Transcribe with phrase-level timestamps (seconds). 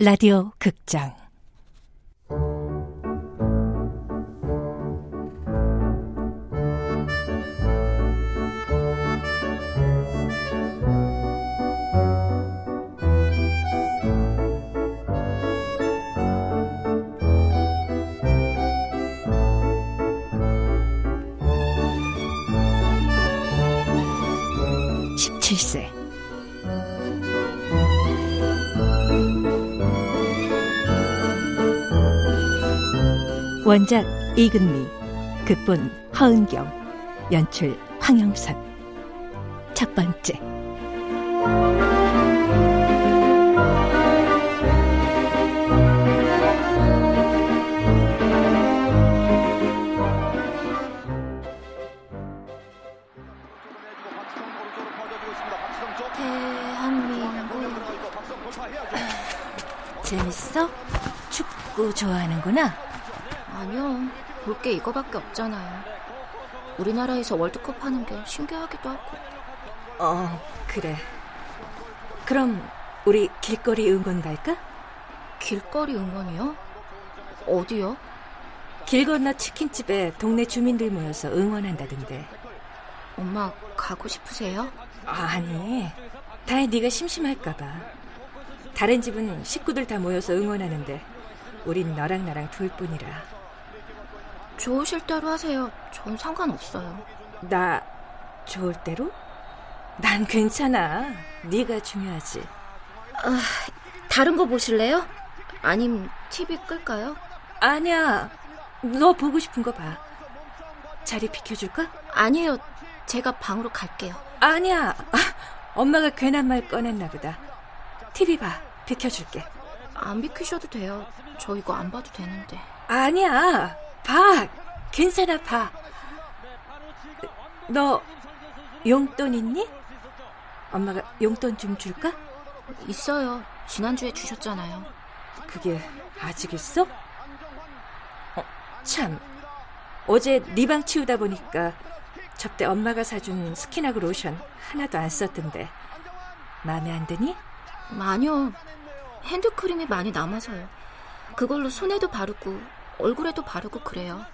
[0.00, 1.12] 라디오 극장
[33.68, 34.02] 원작
[34.34, 34.88] 이근미,
[35.44, 38.56] 극본 허은경, 연출 황영선.
[39.74, 40.40] 첫 번째.
[56.16, 57.62] 대한민국
[60.04, 60.70] 재밌어?
[61.28, 62.88] 축구 좋아하는구나?
[63.58, 64.08] 아니요
[64.44, 65.82] 볼 게 이거밖에 없잖아요
[66.78, 69.16] 우리나라에서 월드컵 하는 게 신기하기도 하고
[70.00, 70.96] 어, 그래.
[72.24, 72.62] 그럼
[73.04, 74.56] 우리 길거리 응원 갈까?
[75.40, 76.54] 길거리 응원이요?
[77.48, 77.96] 어디요?
[78.86, 82.24] 길 건너 치킨집에 동네 주민들 모여서 응원한다던데.
[83.16, 84.70] 엄마 가고 싶으세요?
[85.04, 85.90] 아니,
[86.46, 87.66] 다혜 네가 심심할까봐.
[88.76, 91.02] 다른 집은 식구들 다 모여서 응원하는데
[91.64, 93.08] 우린 너랑 나랑 둘 뿐이라.
[94.58, 96.98] 좋으실 대로 하세요 전 상관없어요
[97.42, 97.80] 나
[98.44, 99.10] 좋을 대로?
[99.98, 101.10] 난 괜찮아.
[101.42, 102.46] 네가 중요하지.
[104.08, 105.04] 다른 거 보실래요?
[105.60, 107.16] 아님 TV 끌까요?
[107.60, 108.30] 아니야.
[108.82, 109.98] 너 보고 싶은 거 봐.
[111.04, 111.88] 자리 비켜줄까?
[112.12, 112.58] 아니에요
[113.06, 114.94] 제가 방으로 갈게요 아니야.
[115.12, 115.18] 아,
[115.74, 117.36] 엄마가 괜한 말 꺼냈나 보다.
[118.14, 118.60] TV 봐.
[118.86, 119.44] 비켜줄게.
[119.94, 121.04] 안 비키셔도 돼요
[121.38, 123.76] 저 이거 안 봐도 되는데 아니야.
[124.04, 124.48] 봐.
[124.90, 125.70] 괜찮아, 봐.
[127.68, 128.02] 너
[128.86, 129.68] 용돈 있니?
[130.72, 132.12] 엄마가 용돈 좀 줄까?
[132.86, 134.84] 있어요 지난주에 주셨잖아요
[135.46, 135.78] 그게
[136.20, 136.82] 아직 있어?
[138.36, 138.44] 어,
[138.82, 139.18] 참.
[140.06, 141.72] 어제 네 방 치우다 보니까
[142.38, 145.68] 접대 엄마가 사준 스킨하고 로션 하나도 안 썼던데.
[146.62, 147.36] 마음에 안 드니?
[147.98, 148.52] 아니요.
[149.24, 150.66] 핸드크림이 많이 남아서요.
[151.36, 152.58] 그걸로 손에도 바르고
[152.98, 154.24] 얼굴에도 바르고 그래요.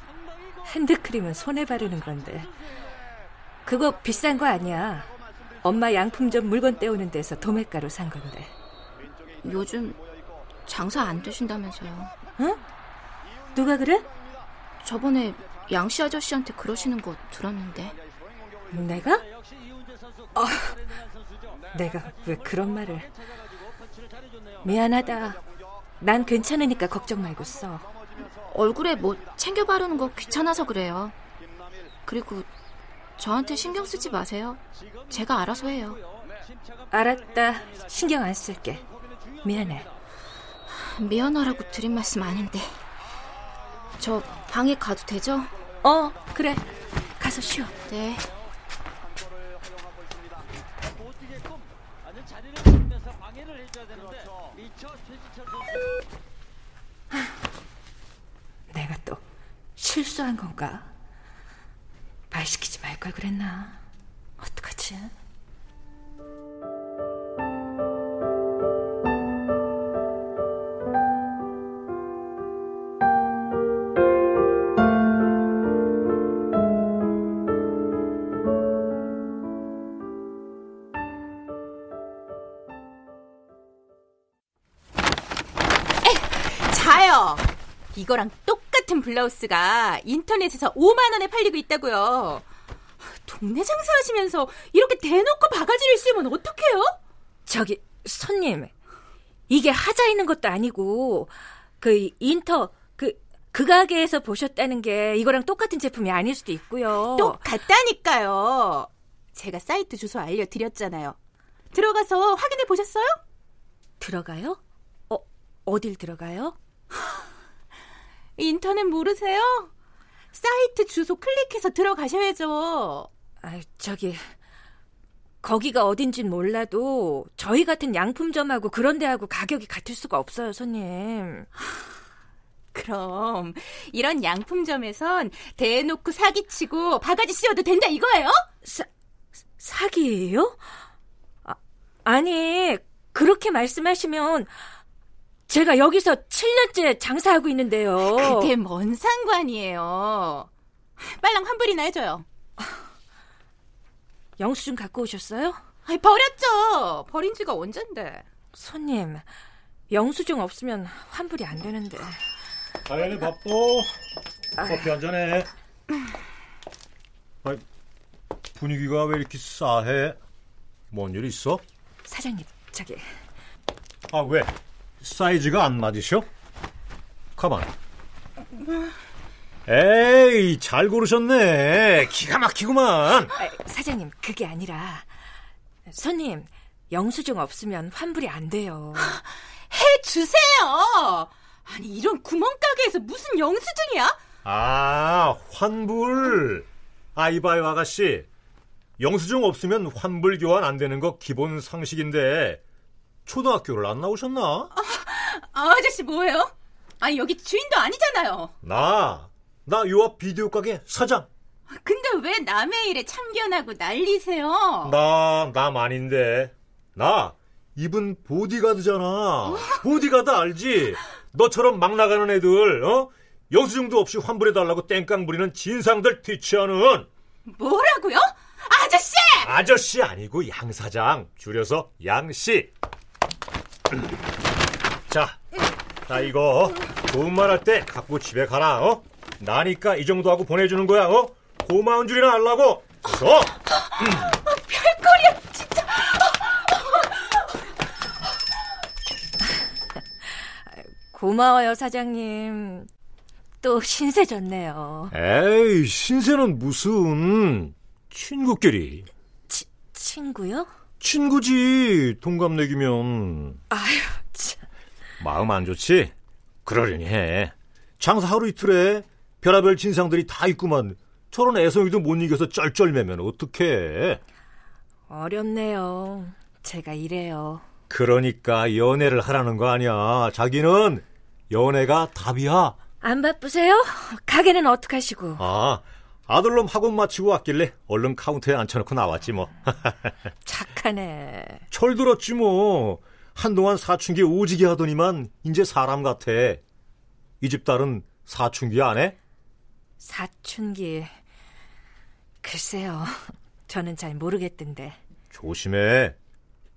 [0.66, 2.44] 핸드크림은 손에 바르는 건데.
[3.64, 5.04] 그거 비싼 거 아니야.
[5.62, 8.46] 엄마 양품점 물건 떼우는 데서 도매가로 산 건데.
[9.46, 9.94] 요즘
[10.66, 12.08] 장사 안 되신다면서요.
[12.40, 12.56] 응?
[13.54, 14.02] 누가 그래?
[14.84, 15.34] 저번에
[15.72, 17.92] 양씨 아저씨한테 그러시는 거 들었는데.
[18.70, 19.14] 내가?
[20.34, 20.44] 아,
[21.76, 23.10] 내가 왜 그런 말을.
[24.64, 25.34] 미안하다.
[26.00, 27.93] 난 괜찮으니까 걱정 말고 써.
[28.54, 31.10] 얼굴에 뭐 챙겨 바르는 거 귀찮아서 그래요.
[32.04, 32.42] 그리고
[33.16, 34.56] 저한테 신경 쓰지 마세요.
[35.08, 35.96] 제가 알아서 해요.
[36.90, 37.54] 알았다.
[37.88, 38.80] 신경 안 쓸게.
[39.44, 39.84] 미안해.
[41.00, 42.60] 미안하라고 드린 말씀 아닌데.
[43.98, 44.20] 저
[44.50, 45.40] 방에 가도 되죠?
[45.82, 46.54] 어, 그래.
[47.18, 47.64] 가서 쉬어.
[47.90, 48.16] 네.
[58.74, 59.16] 내가 또
[59.76, 60.84] 실수한 건가?
[62.30, 63.78] 말 시키지 말 걸 그랬나?
[64.38, 64.98] 어떡하지?
[87.96, 88.30] 이거랑
[89.04, 92.42] 블라우스가 인터넷에서 5만 원에 팔리고 있다고요.
[93.26, 96.82] 동네 장사하시면서 이렇게 대놓고 바가지를 씌우면 어떡해요?
[97.44, 98.66] 저기 손님
[99.48, 101.28] 이게 하자 있는 것도 아니고
[101.80, 107.16] 그 인터 그그 가게에서 보셨다는 게 이거랑 똑같은 제품이 아닐 수도 있고요.
[107.18, 108.86] 똑같다니까요.
[109.34, 111.14] 제가 사이트 주소 알려드렸잖아요.
[111.72, 113.04] 들어가서 확인해 보셨어요?
[113.98, 114.62] 들어가요?
[115.10, 115.18] 어
[115.66, 116.56] 어딜 들어가요?
[118.36, 119.40] 인터넷 모르세요?
[120.32, 123.08] 사이트 주소 클릭해서 들어가셔야죠.
[123.42, 124.14] 아 저기
[125.42, 131.44] 거기가 어딘진 몰라도 저희 같은 양품점하고 그런 데하고 가격이 같을 수가 없어요, 손님.
[132.72, 133.52] 그럼
[133.92, 138.28] 이런 양품점에선 대놓고 사기치고 바가지 씌워도 된다 이거예요?
[138.64, 138.84] 사,
[139.58, 140.56] 사기예요?
[141.44, 141.54] 아,
[142.02, 142.76] 아니,
[143.12, 144.46] 그렇게 말씀하시면
[145.54, 147.96] 제가 여기서 7년째 장사하고 있는데요.
[148.40, 150.50] 그게 뭔 상관이에요.
[151.22, 152.24] 빨랑 환불이나 해줘요.
[154.40, 155.54] 영수증 갖고 오셨어요?
[155.84, 157.06] 아니, 버렸죠.
[157.08, 158.20] 버린 지가 언젠데.
[158.54, 159.16] 손님,
[159.92, 161.98] 영수증 없으면 환불이 안 되는데.
[162.84, 163.38] 다현이 바빠.
[164.56, 165.44] 커피 한 잔 해.
[167.44, 167.58] 아니,
[168.56, 170.14] 분위기가 왜 이렇게 싸해?
[170.90, 171.56] 뭔 일 있어?
[172.02, 172.96] 사장님, 저기
[174.10, 174.42] 아, 왜?
[175.04, 176.22] 사이즈가 안 맞으셔?
[177.36, 177.62] 가만.
[179.68, 182.08] 에이, 잘 고르셨네.
[182.10, 183.28] 기가 막히구만.
[183.30, 185.04] 아, 사장님 그게 아니라
[185.92, 186.44] 손님
[186.90, 188.94] 영수증 없으면 환불이 안 돼요.
[189.72, 191.28] 해 주세요.
[191.64, 194.18] 아니, 이런 구멍가게에서 무슨 영수증이야?
[194.44, 196.66] 아, 환불.
[197.14, 198.24] 아, 이봐요, 아가씨.
[199.00, 202.62] 영수증 없으면 환불 교환 안 되는 거 기본 상식인데,
[203.24, 204.40] 초등학교를 안 나오셨나?
[204.40, 204.82] 아,
[205.52, 206.50] 아저씨 뭐예요?
[207.00, 208.50] 아니, 여기 주인도 아니잖아요.
[208.60, 209.28] 나,
[209.64, 211.26] 나 요 앞 비디오 가게 사장.
[211.82, 214.88] 근데 왜 남의 일에 참견하고 난리세요?
[214.92, 216.54] 나, 남 아닌데.
[216.94, 217.34] 나,
[217.76, 219.54] 이분 보디가드잖아.
[219.82, 220.94] 보디가드 알지?
[221.32, 223.10] 너처럼 막 나가는 애들, 어?
[223.52, 227.06] 영수증도 없이 환불해달라고 땡깡 부리는 진상들 뒤치하는
[227.58, 228.18] 뭐라고요?
[228.82, 229.12] 아저씨!
[229.46, 231.28] 아저씨 아니고 양 사장.
[231.36, 232.72] 줄여서 양씨.
[235.14, 235.38] 자,
[236.08, 236.72] 자 이거
[237.12, 238.80] 좋은 말 할 때 갖고 집에 가라.
[238.84, 239.00] 어?
[239.38, 241.06] 나니까 이 정도 하고 보내주는 거야.
[241.06, 241.28] 어?
[241.68, 242.62] 고마운 줄이나 알라고.
[242.72, 242.82] 어?
[244.66, 245.86] 별거리야, 진짜.
[251.12, 252.86] 고마워요 사장님.
[253.62, 255.10] 또 신세 졌네요.
[255.14, 257.72] 에이, 신세는 무슨
[258.10, 259.04] 친구끼리.
[259.48, 259.64] 치,
[259.94, 260.66] 친구요?
[260.98, 262.16] 친구지.
[262.20, 264.23] 동갑내기면 참.
[265.24, 266.12] 마음 안 좋지?
[266.64, 267.50] 그러려니 해.
[267.98, 269.02] 장사 하루 이틀에
[269.40, 270.96] 별하별 진상들이 다 있구만.
[271.30, 274.20] 저런 애송이도 못 이겨서 쩔쩔매면 어떡해.
[275.08, 276.26] 어렵네요.
[276.62, 277.60] 제가 이래요.
[277.88, 280.30] 그러니까 연애를 하라는 거 아니야.
[280.32, 281.02] 자기는
[281.50, 282.74] 연애가 답이야.
[283.00, 283.82] 안 바쁘세요?
[284.26, 285.36] 가게는 어떡하시고?
[285.38, 285.80] 아,
[286.26, 289.48] 아들놈 학원 마치고 왔길래 얼른 카운터에 앉혀놓고 나왔지 뭐.
[290.44, 291.44] 착하네.
[291.70, 293.00] 철들었지 뭐.
[293.34, 296.30] 한동안 사춘기 오지게 하더니만 이제 사람 같아.
[296.32, 299.18] 이 집 딸은 사춘기 안 해?
[299.98, 301.04] 사춘기.
[302.40, 303.04] 글쎄요.
[303.68, 304.92] 저는 잘 모르겠던데.
[305.30, 306.14] 조심해.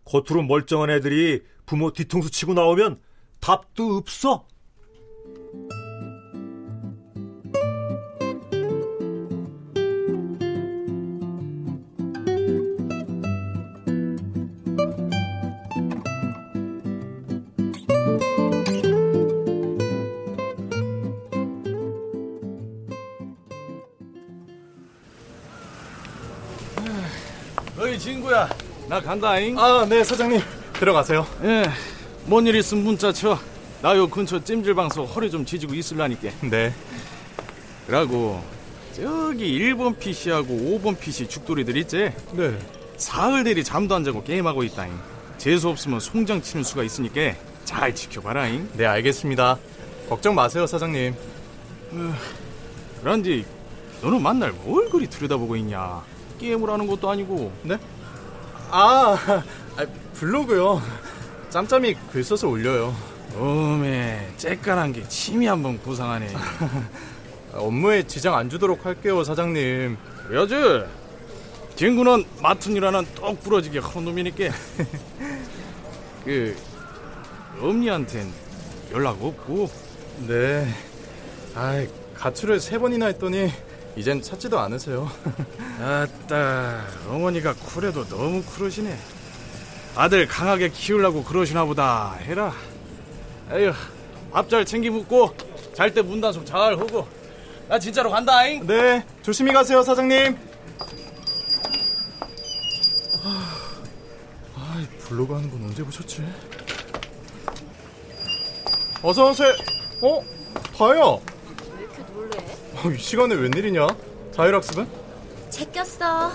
[0.06, 3.02] 겉으로 멀쩡한 애들이 부모 뒤통수 치고 나오면
[3.40, 4.48] 답도 없어.
[28.28, 28.50] 친구야
[28.90, 30.42] 나 간다잉 아, 네, 사장님.
[30.74, 31.26] 들어가세요.
[31.44, 31.64] 예,
[32.26, 33.40] 뭔 일 있으면 문자 쳐.
[33.82, 36.30] 나 요 근처 찜질방서 허리 좀 지지고 있을라니까.
[36.50, 36.74] 네.
[37.86, 38.44] 그러고
[38.94, 42.12] 저기 1번 PC하고 5번 PC 죽돌이들 있지?
[42.34, 42.58] 네.
[42.98, 44.94] 사흘 대리 잠도 안 자고 게임하고 있다잉.
[45.38, 48.70] 재수 없으면 송장 치는 수가 있으니까 잘 지켜봐라잉.
[48.74, 49.58] 네, 알겠습니다.
[50.10, 51.16] 걱정 마세요, 사장님.
[53.02, 53.46] 그런데
[54.02, 56.02] 너는 만날 뭘 그리 들여다보고 있냐?
[56.40, 57.52] 게임을 하는 것도 아니고.
[57.64, 57.78] 네?
[58.70, 59.18] 아,
[59.78, 60.82] 아, 블로그요.
[61.50, 62.94] 짬짬이 글 써서 올려요.
[63.38, 66.34] 어메, 쬐깐한 게 침이 한번 고상하네.
[66.36, 66.70] 아,
[67.60, 69.98] 업무에 지장 안 주도록 할게요, 사장님.
[70.28, 70.86] 그래야지.
[71.76, 74.46] 친구는 맡은 일 하나는 똑 부러지게 한 놈이니까.
[76.26, 76.56] 그,
[77.62, 78.34] 엄니한텐
[78.92, 79.70] 연락 없고.
[80.28, 80.68] 네.
[81.56, 83.52] 아이, 가출을 세 번이나 했더니
[83.98, 85.10] 이젠 찾지도 않으세요.
[85.82, 88.96] 아따, 어머니가 쿨해도 너무 쿨하시네.
[89.96, 92.54] 아들 강하게 키우려고 그러시나 보다 해라.
[93.52, 93.74] 에휴,
[94.32, 95.36] 밥 잘 챙기 먹고
[95.74, 97.08] 잘 때 문단속 잘 하고.
[97.68, 98.66] 나 진짜로 간다잉.
[98.68, 100.38] 네, 조심히 가세요, 사장님.
[104.56, 106.24] 아, 이 블로그 하는 건 언제 보셨지?
[109.02, 109.54] 어서 오세요.
[110.02, 110.24] 어?
[110.78, 111.20] 놀래?
[112.84, 113.88] 어, 이 시간에 웬일이냐?
[114.36, 114.88] 자율학습은?
[115.50, 116.32] 제꼈어.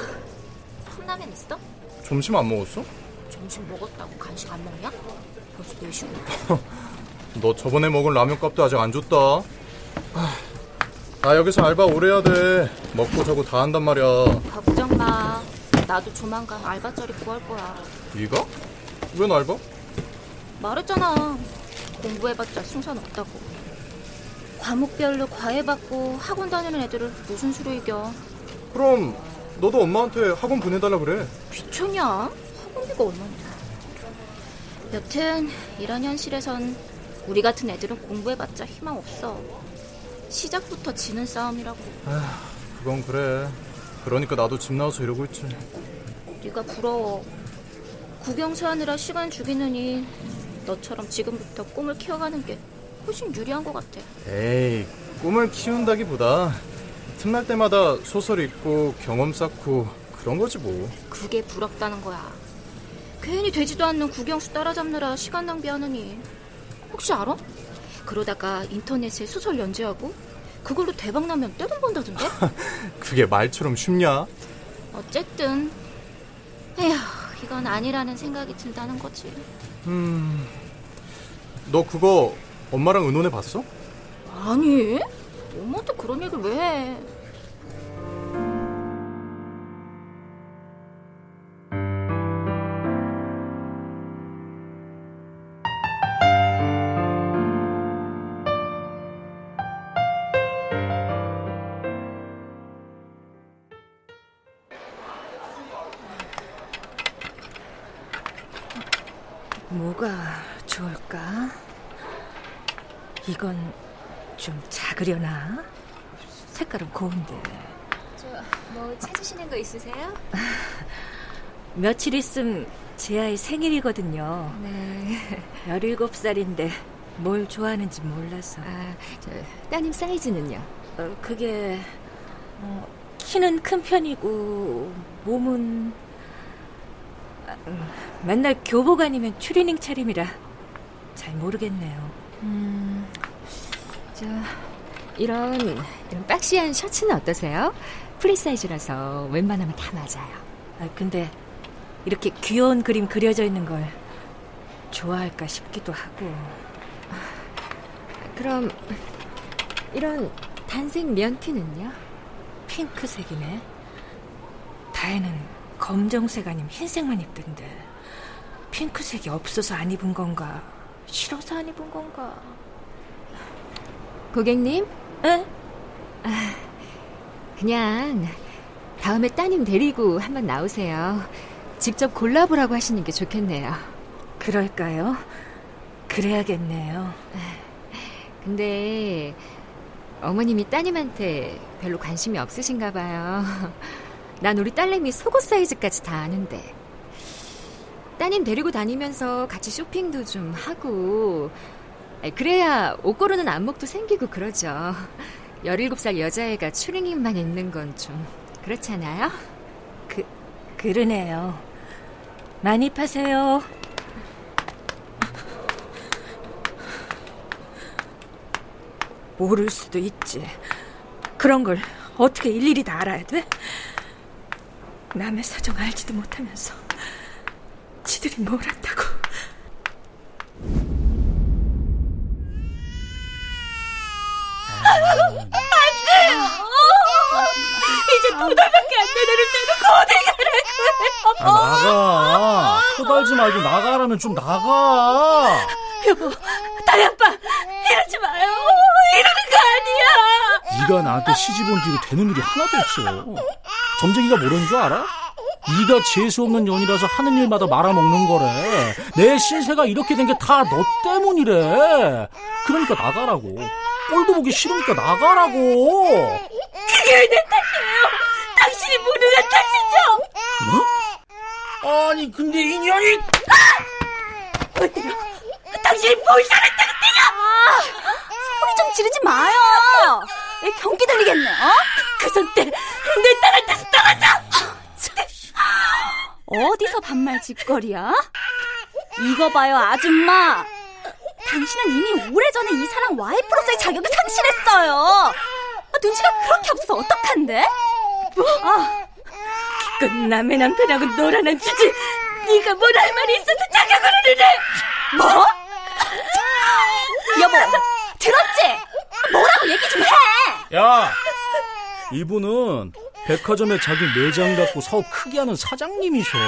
[0.96, 1.56] 컵라면 있어?
[2.04, 2.84] 점심 안 먹었어?
[3.30, 4.90] 점심 먹었다고 간식 안 먹냐?
[5.56, 6.58] 벌써 4시고.
[7.40, 9.16] 너 저번에 먹은 라면 값도 아직 안 줬다.
[10.14, 10.34] 아,
[11.22, 12.70] 나 여기서 알바 오래 해야 돼.
[12.94, 14.04] 먹고 자고 다 한단 말이야.
[14.50, 15.40] 걱정 마.
[15.86, 17.74] 나도 조만간 알바 자리 구할 거야.
[18.14, 18.44] 네가?
[19.16, 19.56] 웬 알바?
[20.60, 21.38] 말했잖아.
[22.02, 23.30] 공부해봤자 승산 없다고.
[24.62, 28.12] 과목별로 과외 받고 학원 다니는 애들을 무슨 수로 이겨.
[28.72, 29.16] 그럼
[29.60, 31.26] 너도 엄마한테 학원 보내달라 그래.
[31.52, 32.04] 귀찮냐?
[32.04, 33.42] 학원비가 얼만데.
[34.94, 35.50] 여튼
[35.80, 36.76] 이런 현실에선
[37.26, 39.40] 우리 같은 애들은 공부해봤자 희망 없어.
[40.28, 41.78] 시작부터 지는 싸움이라고.
[42.78, 43.48] 그건 그래.
[44.04, 45.44] 그러니까 나도 집 나와서 이러고 있지.
[46.42, 47.24] 네가 부러워.
[48.22, 50.06] 구경수 하느라 시간 죽이느니
[50.66, 52.58] 너처럼 지금부터 꿈을 키워가는 게
[53.06, 54.00] 훨씬 유리한 것 같아.
[54.28, 54.86] 에이,
[55.20, 56.54] 꿈을 키운다기보다
[57.18, 60.90] 틈날 때마다 소설 읽고 경험 쌓고 그런 거지 뭐.
[61.10, 62.32] 그게 부럽다는 거야.
[63.20, 66.18] 괜히 되지도 않는 구경수 따라잡느라 시간 낭비하느니.
[66.92, 67.36] 혹시 알아?
[68.04, 70.12] 그러다가 인터넷에 소설 연재하고
[70.64, 72.24] 그걸로 대박 나면 떼돈 번다던데?
[73.00, 74.26] 그게 말처럼 쉽냐?
[74.92, 75.70] 어쨌든
[76.78, 76.94] 에휴
[77.44, 79.32] 이건 아니라는 생각이 든다는 거지.
[79.86, 80.46] 음,
[81.70, 82.34] 너 그거
[82.72, 83.62] 엄마랑 의논해 봤어?
[84.44, 84.98] 아니
[85.60, 86.96] 엄마한테 그런 얘기를 왜 해?
[114.42, 115.62] 좀 작으려나?
[116.48, 117.40] 색깔은 고운데.
[118.74, 120.12] 뭐 찾으시는 거 있으세요?
[121.76, 124.52] 며칠 있음 제 아이 생일이거든요.
[124.64, 125.16] 네.
[125.68, 126.70] 17살인데
[127.18, 128.60] 뭘 좋아하는지 몰라서.
[128.62, 129.30] 아, 저
[129.70, 130.60] 따님 사이즈는요?
[130.98, 131.78] 어, 그게
[132.62, 132.84] 어,
[133.18, 135.92] 키는 큰 편이고 몸은
[137.46, 137.88] 아, 음,
[138.26, 140.26] 맨날 교복 아니면 추리닝 차림이라
[141.14, 142.10] 잘 모르겠네요.
[142.42, 142.91] 음,
[144.14, 144.26] 저
[145.16, 145.54] 이런
[146.10, 147.74] 이런 boxy한 셔츠는 어떠세요?
[148.18, 150.32] free size라서 웬만하면 다 맞아요.
[150.80, 151.30] 아, 근데
[152.04, 153.84] 이렇게 귀여운 그림 그려져 있는 걸
[154.90, 156.32] 좋아할까 싶기도 하고.
[158.36, 158.70] 그럼
[159.92, 160.30] 이런
[160.66, 161.90] 단색 면티는요?
[162.66, 163.60] 핑크색이네.
[164.92, 165.32] 다혜는
[165.78, 167.68] 검정색 아니면 흰색만 입던데
[168.70, 170.62] 핑크색이 없어서 안 입은 건가
[171.06, 172.40] 싫어서 안 입은 건가
[174.32, 174.86] 고객님,
[175.24, 175.44] 에?
[177.58, 178.26] 그냥
[179.00, 181.20] 다음에 따님 데리고 한번 나오세요.
[181.78, 183.72] 직접 골라보라고 하시는 게 좋겠네요.
[184.38, 185.16] 그럴까요?
[186.08, 187.12] 그래야겠네요
[188.44, 189.34] 근데
[190.20, 193.44] 어머님이 따님한테 별로 관심이 없으신가 봐요.
[194.40, 196.74] 난 우리 딸내미 속옷 사이즈까지 다 아는데.
[198.18, 201.50] 따님 데리고 다니면서 같이 쇼핑도 좀 하고,
[202.30, 204.94] 그래야 옷 고르는 안목도 생기고 그러죠.
[205.64, 208.26] 17살 여자애가 추리닝만 입는 건 좀
[208.64, 209.30] 그렇잖아요?
[210.08, 210.24] 그,
[210.76, 211.58] 그러네요
[212.62, 213.62] 많이 파세요
[219.36, 220.44] 모를 수도 있지
[221.36, 221.78] 그런 걸
[222.16, 223.44] 어떻게 일일이 다 알아야 돼?
[225.14, 226.74] 남의 사정 알지도 못하면서
[228.04, 229.02] 지들이 뭘 안다고
[238.18, 240.52] 이제 두 달밖에 안 된 애를 데리고 어디 가라고
[241.40, 242.80] 아, 나가.
[242.96, 245.66] 토달지 말고 나가라면 좀 나가.
[246.08, 246.30] 여보,
[246.86, 248.50] 다이 아빠, 이러지 마요.
[249.14, 250.88] 이러는 거 아니야.
[250.88, 253.02] 네가 나한테 시집 온 뒤로 되는 일이 하나도 없어.
[254.00, 254.96] 점쟁이가 모르는 줄 알아?
[254.98, 258.94] 네가 재수 없는 년이라서 하는 일마다 말아먹는 거래.
[259.16, 262.28] 내 신세가 이렇게 된 게 다 너 때문이래.
[262.66, 263.56] 그러니까 나가라고.
[264.10, 265.52] 꼴도 보기 싫으니까 나가라고.
[265.52, 268.08] 그게 왜내 탓이에요?
[268.58, 269.96] 당신이 무능한 탓이죠.
[271.84, 272.08] 어?
[272.10, 273.18] 아니 근데 인연이
[274.76, 275.14] 뭘 때려?
[275.82, 277.20] 당신이 뭘 잘했다고 때려?
[278.30, 279.54] 소리 좀 지르지 마요.
[280.62, 281.72] 왜 경기 들리겠네, 어?
[282.20, 282.72] 그손 때, 내
[283.40, 284.26] 딸한테서 떨어져!
[286.46, 288.12] 어디서 반말 짓거리야?
[289.20, 290.64] 이거 봐요, 아줌마.
[291.52, 294.94] 당신은 이미 오래전에 이 사람 와이프로서의 자격을 상실했어요.
[294.96, 295.32] 아,
[296.02, 297.62] 눈치가 그렇게 없어서 어떡한데?
[298.62, 299.06] 아,
[300.00, 301.92] 끝남의 남편하고 놀아난 주지.
[302.46, 304.44] 네가 뭘 할 말이 있어서 자격을 흐르네.
[305.18, 305.46] 뭐?
[307.42, 307.52] 여보,
[308.18, 309.32] 들었지?
[309.32, 310.76] 뭐라고 얘기 좀 해.
[310.76, 311.12] 야
[312.12, 312.92] 이분은
[313.26, 316.38] 백화점에 자기 매장 갖고 사업 크게 하는 사장님이셔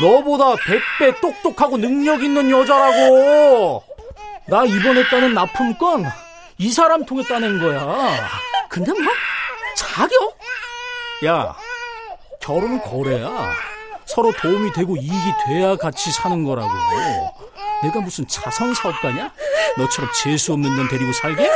[0.00, 3.82] 너보다 100배 똑똑하고 능력 있는 여자라고
[4.46, 6.04] 나 이번에 따는 납품권
[6.58, 8.28] 이 사람 통해 따낸 거야.
[8.68, 9.12] 근데 뭐
[9.76, 10.38] 자격?
[11.24, 11.54] 야,
[12.40, 13.52] 결혼은 거래야.
[14.04, 16.70] 서로 도움이 되고 이익이 돼야 같이 사는 거라고.
[17.82, 19.32] 내가 무슨 자선 사업가냐?
[19.78, 21.50] 너처럼 재수 없는 년 데리고 살게?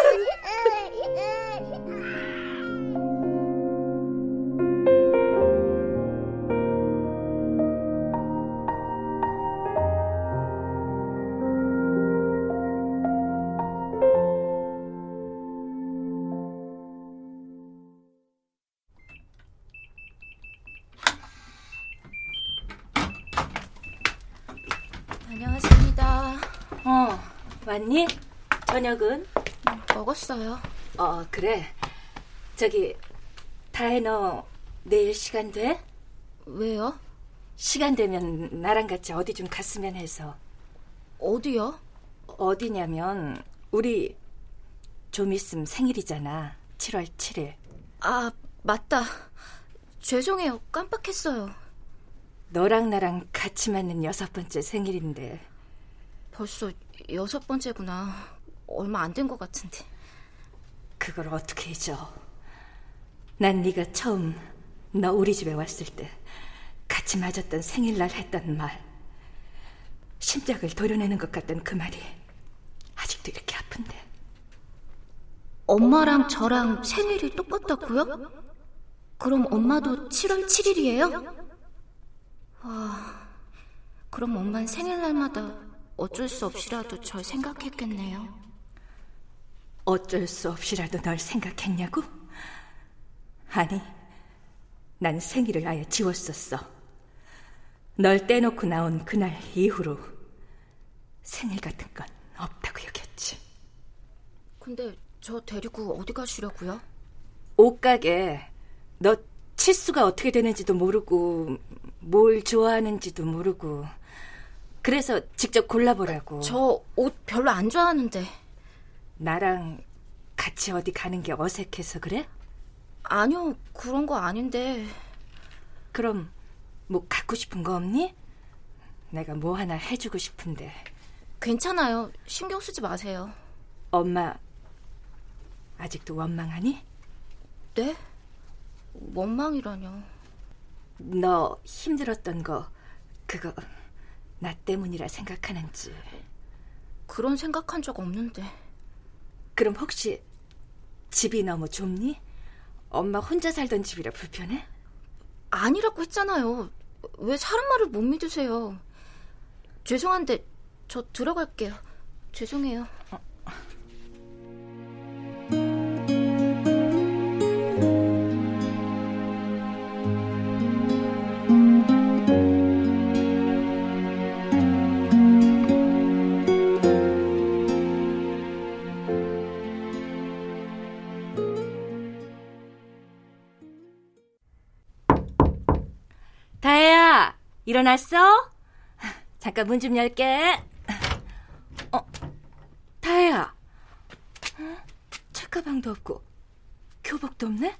[27.77, 28.07] 왔니?
[28.69, 29.27] 저녁은?
[29.95, 30.59] 먹었어요.
[30.97, 31.67] 어, 그래.
[32.57, 32.97] 저기,
[33.71, 34.47] 다혜 너
[34.83, 35.79] 내일 시간 돼?
[36.47, 36.99] 왜요?
[37.57, 40.35] 시간 되면 나랑 같이 어디 좀 갔으면 해서.
[41.19, 41.79] 어디요?
[42.27, 44.17] 어디냐면, 우리
[45.11, 46.57] 좀 있으면 생일이잖아.
[46.79, 47.55] 7월 7일.
[48.01, 48.31] 아,
[48.63, 49.03] 맞다.
[50.01, 50.61] 죄송해요.
[50.73, 51.51] 깜빡했어요.
[52.51, 55.41] 너랑 나랑 같이 맞는 여섯 번째 생일인데.
[56.33, 56.71] 벌써
[57.13, 58.15] 여섯 번째구나.
[58.67, 59.79] 얼마 안 된 것 같은데.
[60.99, 62.13] 그걸 어떻게 잊어?
[63.39, 64.35] 난 네가 처음
[64.93, 66.11] 너 우리 집에 왔을 때
[66.89, 68.85] 같이 맞았던 생일날 했던 말.
[70.19, 71.99] 심장을 도려내는 것 같던 그 말이
[72.97, 74.05] 아직도 이렇게 아픈데.
[75.67, 78.31] 엄마랑 저랑 생일이 똑같다고요?
[79.19, 81.37] 그럼 엄마도 7월 7일이에요?
[82.63, 83.29] 와,
[84.11, 85.53] 그럼 엄만 생일날마다
[85.97, 88.29] 어쩔 수 없이라도 절 생각했겠네요.
[89.85, 92.03] 어쩔 수 없이라도 널 생각했냐고?
[93.51, 93.81] 아니,
[94.99, 96.59] 난 생일을 아예 지웠었어.
[97.97, 99.99] 널 떼놓고 나온 그날 이후로
[101.23, 102.07] 생일 같은 건
[102.37, 103.39] 없다고 여겼지.
[104.59, 106.81] 근데 저 데리고 어디 가시려고요?
[107.57, 108.41] 옷가게
[108.99, 109.17] 너
[109.57, 111.57] 치수가 어떻게 되는지도 모르고
[112.01, 113.87] 뭘 좋아하는지도 모르고
[114.87, 116.39] 그래서 직접 골라보라고.
[116.41, 118.25] 저 옷 별로 안 좋아하는데.
[119.17, 119.83] 나랑
[120.37, 122.29] 같이 어디 가는 게 어색해서 그래?
[123.03, 124.87] 아니요, 그런 거 아닌데.
[125.91, 126.31] 그럼
[126.87, 128.15] 뭐 갖고 싶은 거 없니?
[129.11, 130.73] 내가 뭐 하나 해주고 싶은데.
[131.41, 132.13] 괜찮아요.
[132.27, 133.33] 신경 쓰지 마세요.
[133.91, 134.35] 엄마
[135.79, 136.81] 아직도 원망하니?
[137.75, 137.97] 네?
[138.95, 140.03] 원망이라뇨.
[140.99, 142.71] 너 힘들었던 거
[143.27, 143.53] 그거
[144.39, 145.95] 나 때문이라 생각하는지.
[147.07, 148.43] 그런 생각한 적 없는데.
[149.55, 150.23] 그럼 혹시
[151.11, 152.21] 집이 너무 좁니?
[152.91, 154.67] 엄마 혼자 살던 집이라 불편해?
[155.51, 156.71] 아니라고 했잖아요.
[157.19, 158.79] 왜 사람 말을 못 믿으세요?
[159.85, 160.45] 죄송한데
[160.89, 161.75] 저 들어갈게요.
[162.33, 162.87] 죄송해요.
[163.09, 163.21] 다
[187.77, 188.51] 일어났어?
[189.39, 190.63] 잠깐 문 좀 열게.
[191.93, 192.07] 어,
[193.01, 193.55] 다혜야.
[194.59, 194.77] 어?
[195.35, 196.25] 책가방도 없고
[197.05, 197.77] 교복도 없네?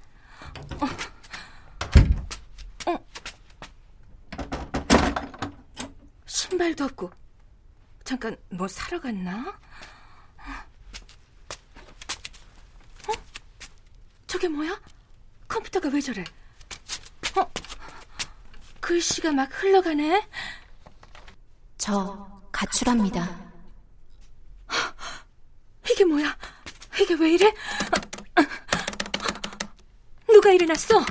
[0.79, 0.85] 어,
[2.91, 3.05] 어.
[6.27, 7.09] 신발도 없고
[8.03, 9.49] 잠깐 뭐 사러 갔나?
[13.07, 13.13] 어?
[14.27, 14.79] 저게 뭐야?
[15.47, 16.23] 컴퓨터가 왜 저래?
[17.35, 17.51] 어?
[18.87, 20.25] 글씨가 막 흘러가네?
[21.77, 23.27] 저 가출합니다.
[25.91, 26.37] 이게 뭐야?
[26.97, 27.53] 이게 왜 이래?
[30.25, 31.05] 누가 일어났어?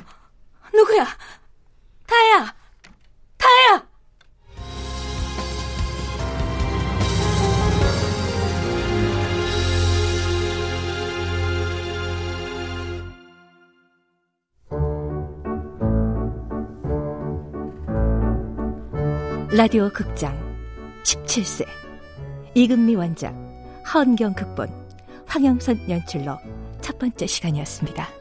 [0.73, 1.07] 누구야?
[2.07, 2.56] 다야!
[19.57, 20.37] 라디오 극장
[21.03, 21.67] 17세
[22.55, 23.35] 이금미 원작
[23.85, 24.69] 하은경 극본
[25.27, 26.37] 황영선 연출로
[26.83, 28.16] 첫 번째 시간이었습니다.